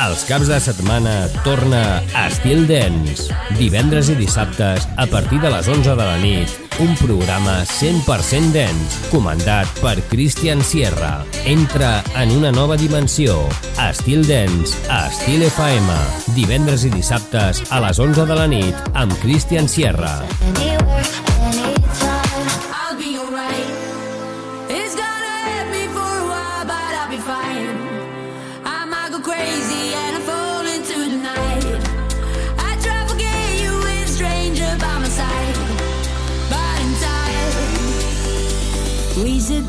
[0.00, 1.12] Els caps de setmana
[1.44, 3.34] torna Estil Dance.
[3.58, 9.02] Divendres i dissabtes, a partir de les 11 de la nit, un programa 100% dance,
[9.12, 11.18] comandat per Christian Sierra.
[11.44, 13.36] Entra en una nova dimensió.
[13.90, 16.00] Estil Dance, a Estil FM.
[16.38, 20.16] Divendres i dissabtes, a les 11 de la nit, amb Christian Sierra.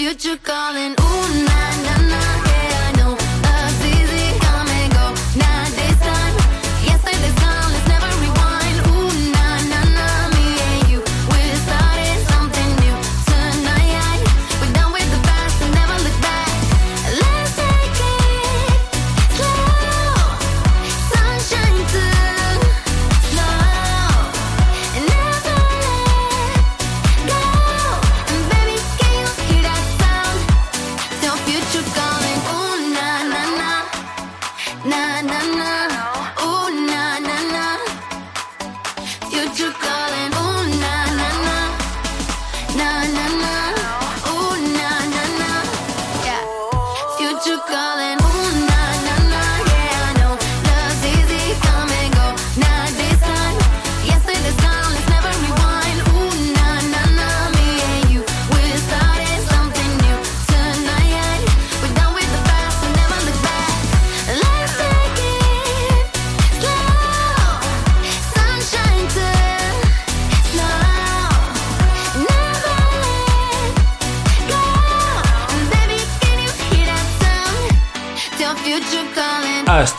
[0.00, 0.94] future calling.
[0.98, 1.09] Ooh.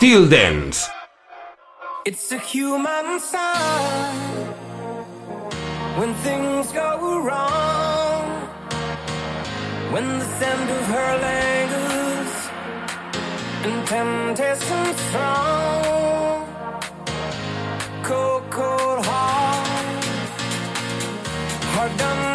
[0.02, 0.88] Styl Dance.
[2.04, 4.16] It's a human sign
[5.96, 8.24] when things go wrong.
[9.92, 12.32] When the scent of her lingers
[13.66, 16.48] and temptation strong.
[18.02, 19.68] Cold, cold heart,
[21.96, 22.31] done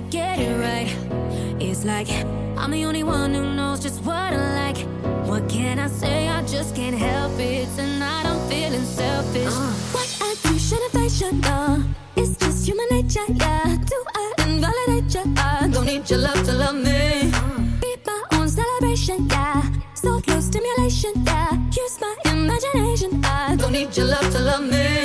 [0.00, 0.88] to get it right.
[1.60, 2.08] It's like
[2.56, 4.78] I'm the only one who knows just what I like.
[5.26, 6.28] What can I say?
[6.28, 7.68] I just can't help it.
[7.76, 9.46] Tonight I'm feeling selfish.
[9.46, 9.72] Uh.
[9.94, 11.84] What I do, should I should know?
[12.16, 13.26] it's just human nature?
[13.28, 13.76] Yeah.
[13.90, 15.24] Do I invalidate you?
[15.36, 17.30] I don't need your love to love me.
[17.32, 17.58] Uh.
[17.80, 19.28] Be my own celebration.
[19.28, 19.62] Yeah.
[19.94, 21.12] So close stimulation.
[21.26, 21.52] Yeah.
[21.76, 23.24] Use my imagination.
[23.24, 24.99] I don't need your love to love me.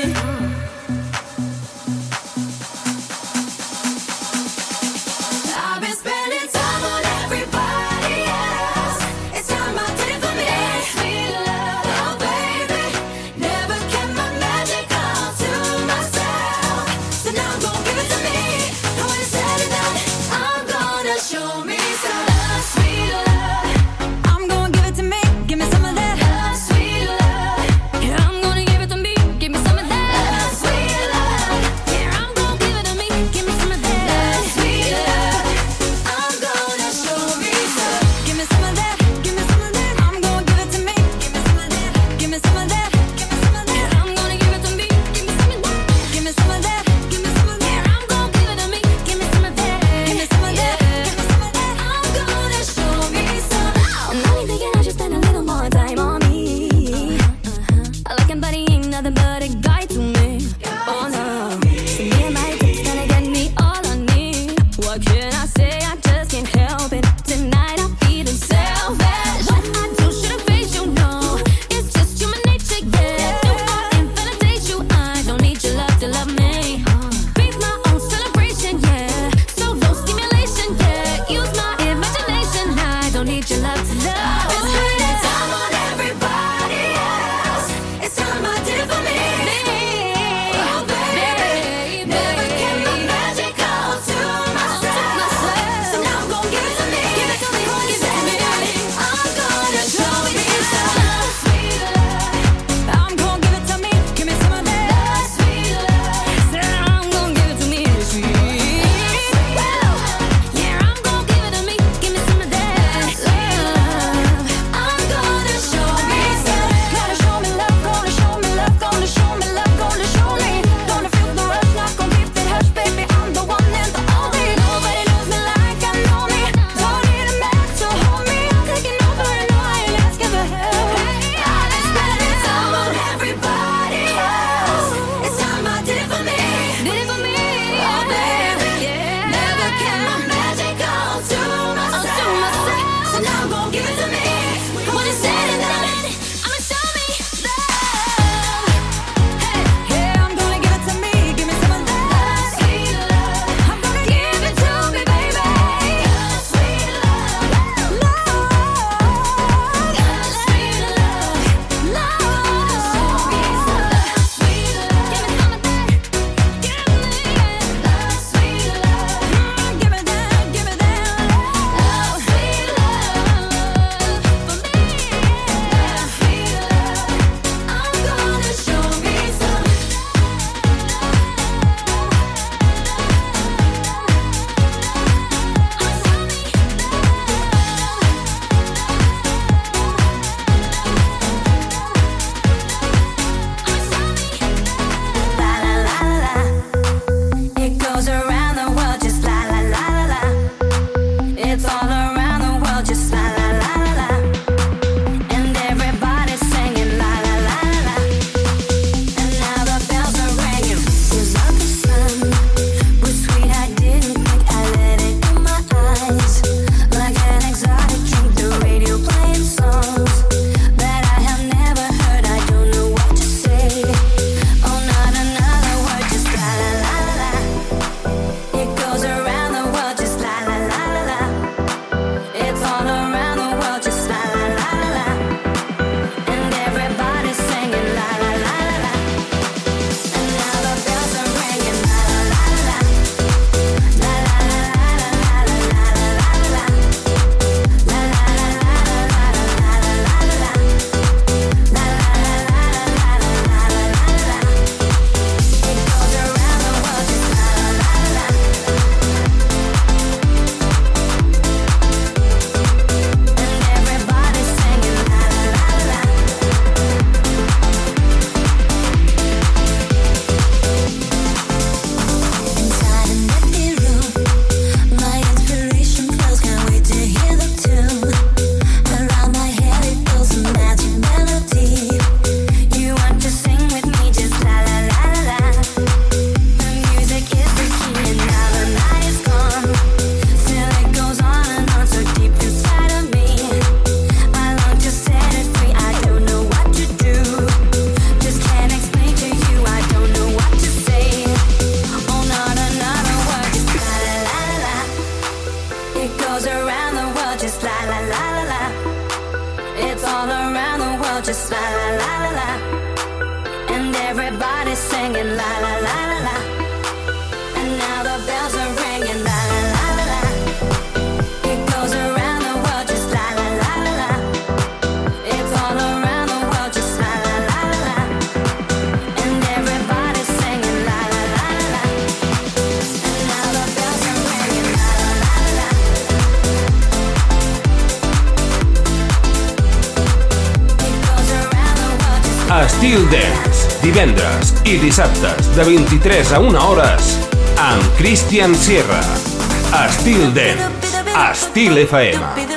[311.15, 312.49] out your smile, la la la.
[313.75, 316.14] And everybody's singing la la la la.
[342.85, 347.15] Till Dance, divendres i dissabtes de 23 a 1 hores
[347.57, 349.01] amb Christian Sierra.
[349.87, 352.54] Estil Dance, Estil FM.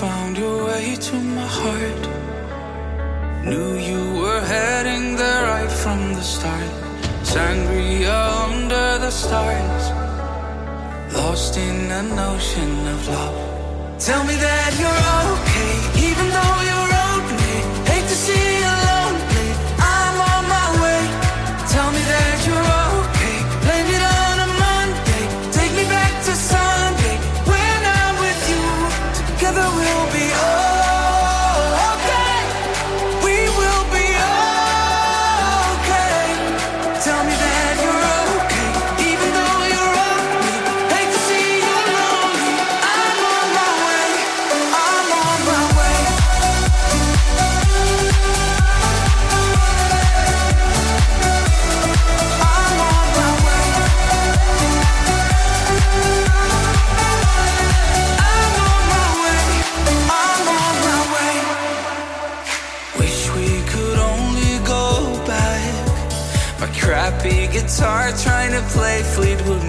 [0.00, 2.04] found your way to my heart.
[3.46, 6.70] Knew you were heading there right from the start.
[7.22, 9.84] Sangria under the stars.
[11.14, 13.38] Lost in an ocean of love.
[13.98, 16.85] Tell me that you're okay, even though you're.
[69.16, 69.65] Fleetwood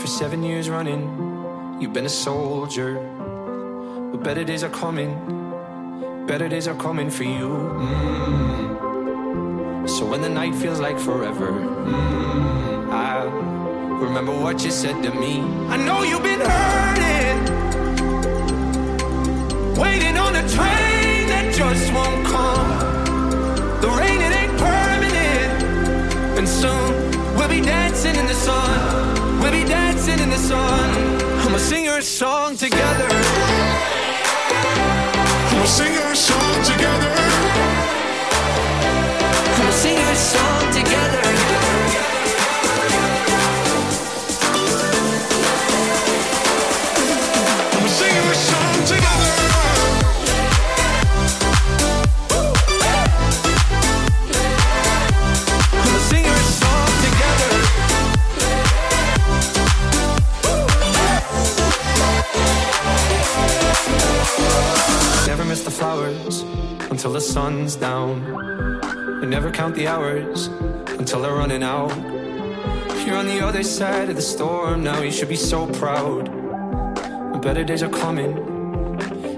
[0.00, 1.02] For seven years running,
[1.80, 3.00] you've been a soldier.
[4.12, 5.10] But better days are coming,
[6.24, 7.48] better days are coming for you.
[7.48, 8.68] Mm.
[9.88, 13.24] So when the night feels like forever, mm, I
[13.98, 15.40] remember what you said to me.
[15.68, 17.38] I know you've been hurting,
[19.76, 22.68] waiting on a train that just won't come.
[23.80, 25.62] The rain, it ain't permanent,
[26.38, 29.17] and soon we'll be dancing in the sun.
[29.40, 30.90] We'll be dancing in the sun.
[31.44, 33.08] I'ma sing our song together.
[35.50, 37.12] I'ma sing our song together.
[39.56, 40.87] I'ma sing our song together.
[67.32, 68.24] sun's down.
[69.22, 70.46] I never count the hours
[70.98, 71.94] until they're running out.
[73.04, 76.30] You're on the other side of the storm now, you should be so proud.
[77.42, 78.32] Better days are coming,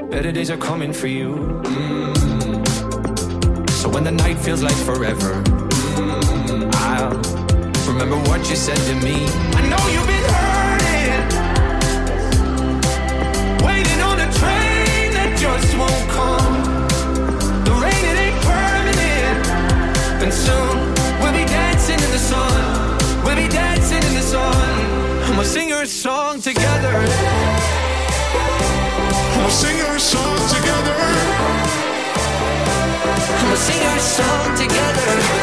[0.09, 1.35] better days are coming for you.
[1.64, 2.66] Mm.
[3.70, 7.18] So when the night feels like forever, mm, I'll
[7.92, 9.26] remember what you said to me.
[9.59, 11.22] I know you've been hurting,
[13.66, 16.39] waiting on a train that just won't come.
[20.20, 20.76] happen soon.
[21.22, 23.24] We'll be dancing in the sun.
[23.24, 24.78] We'll be dancing in the sun.
[25.24, 26.92] And we'll sing our song together.
[29.38, 30.98] We'll sing our song together.
[33.46, 35.39] We'll sing our song together.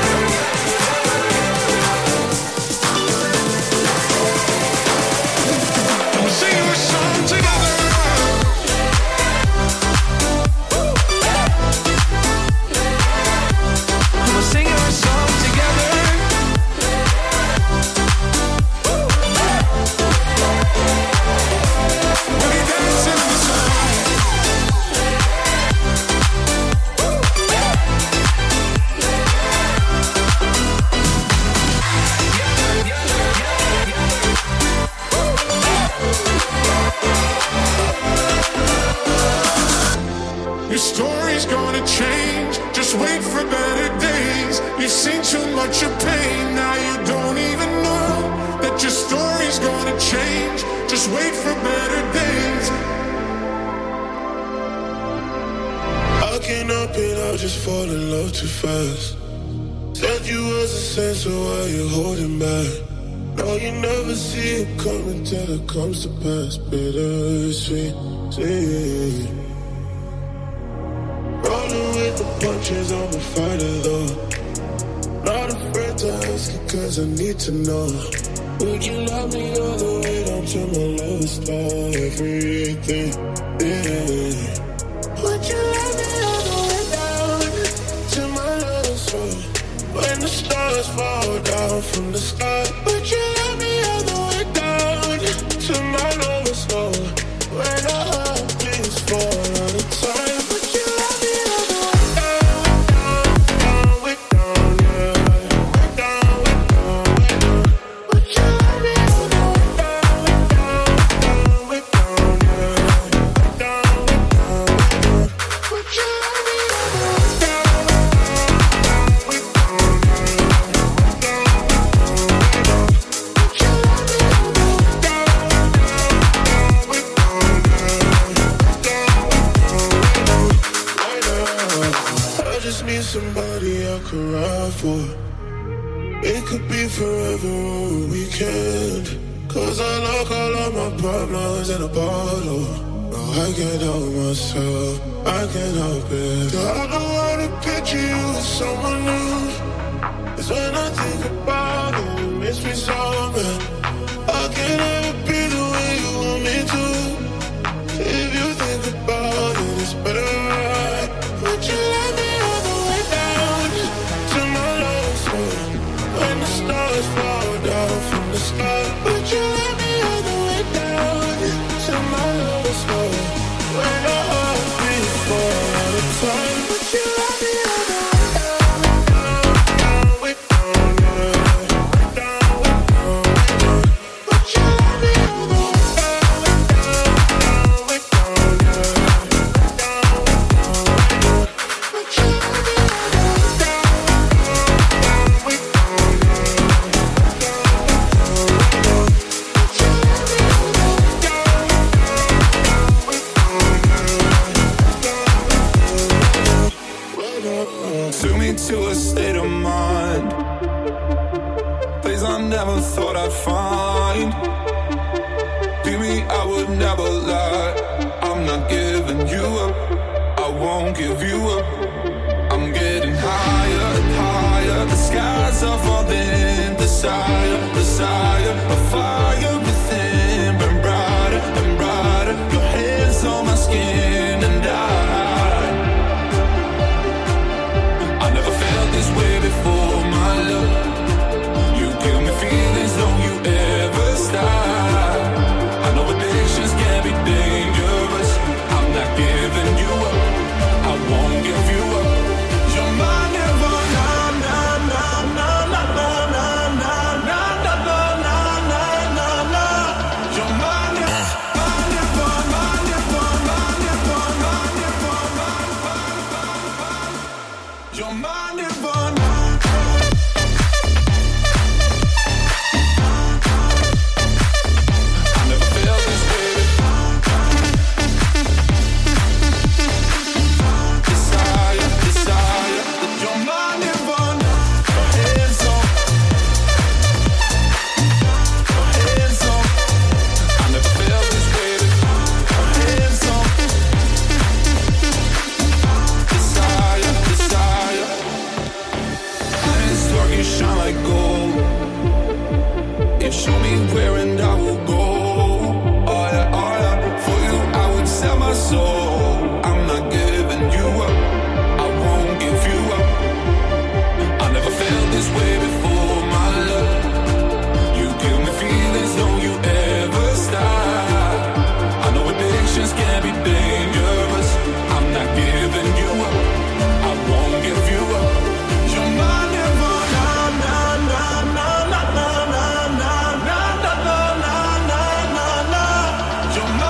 [336.58, 336.87] Don't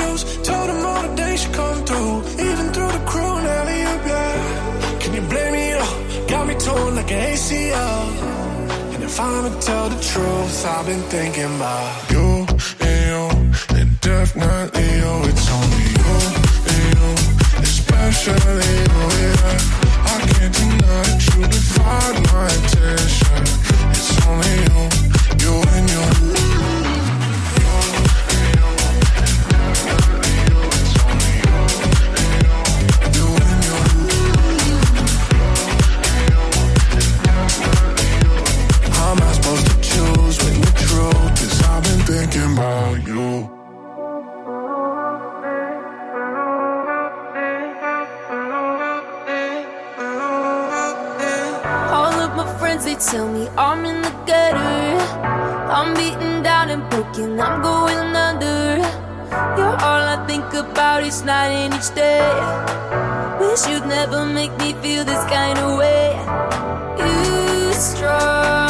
[0.00, 0.22] shoes.
[0.48, 2.16] Told him all the days she come through.
[2.48, 4.98] Even through the crew, alley up, yeah.
[5.00, 5.66] Can you blame me?
[5.82, 5.92] Oh,
[6.28, 8.02] got me torn like an ACL.
[8.94, 12.28] And if I'ma tell the truth, I've been thinking about you
[12.88, 13.22] and you
[13.78, 15.12] and definitely you.
[15.30, 16.12] It's only you
[16.72, 17.10] and you,
[17.68, 20.12] especially you, yeah.
[20.12, 23.42] I can't deny that you divide my attention.
[23.94, 24.78] It's only you,
[25.42, 26.49] you and you.
[57.12, 58.76] thinking I'm going under.
[59.56, 62.20] You're all I think about each night and each day.
[63.40, 66.12] Wish you'd never make me feel this kind of way.
[66.98, 68.69] You strong.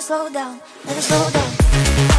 [0.00, 2.09] Slow down, never slow down.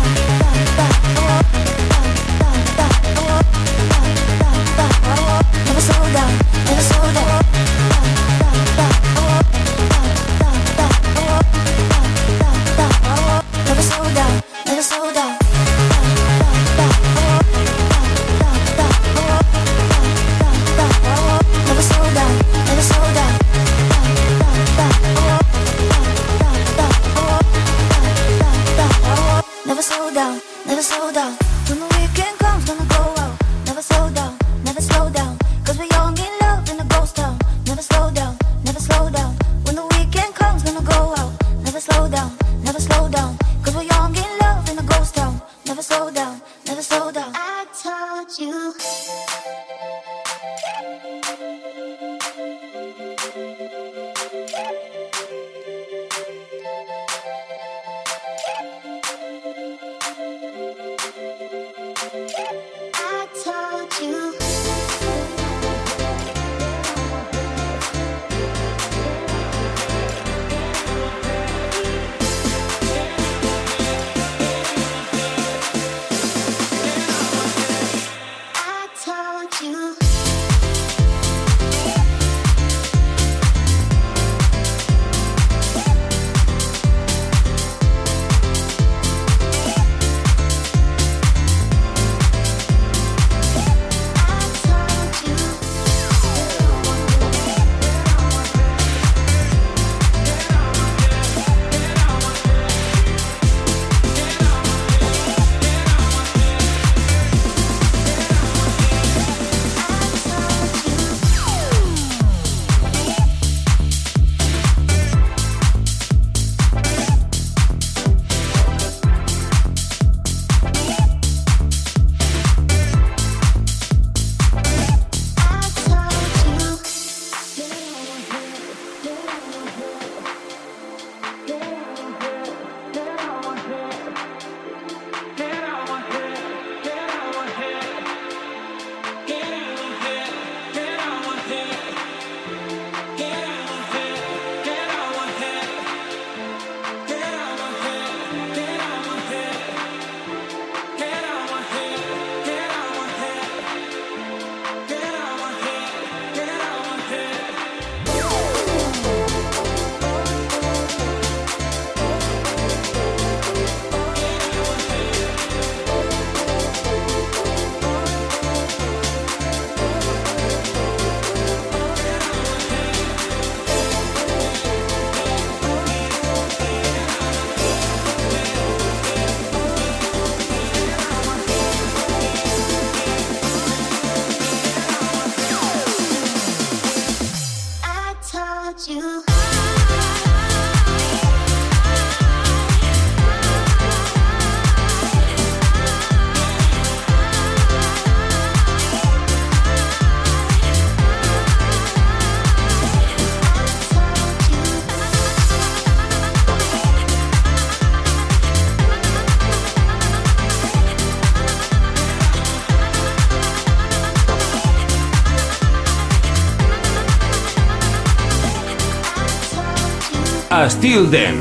[220.70, 221.41] Styl Dance.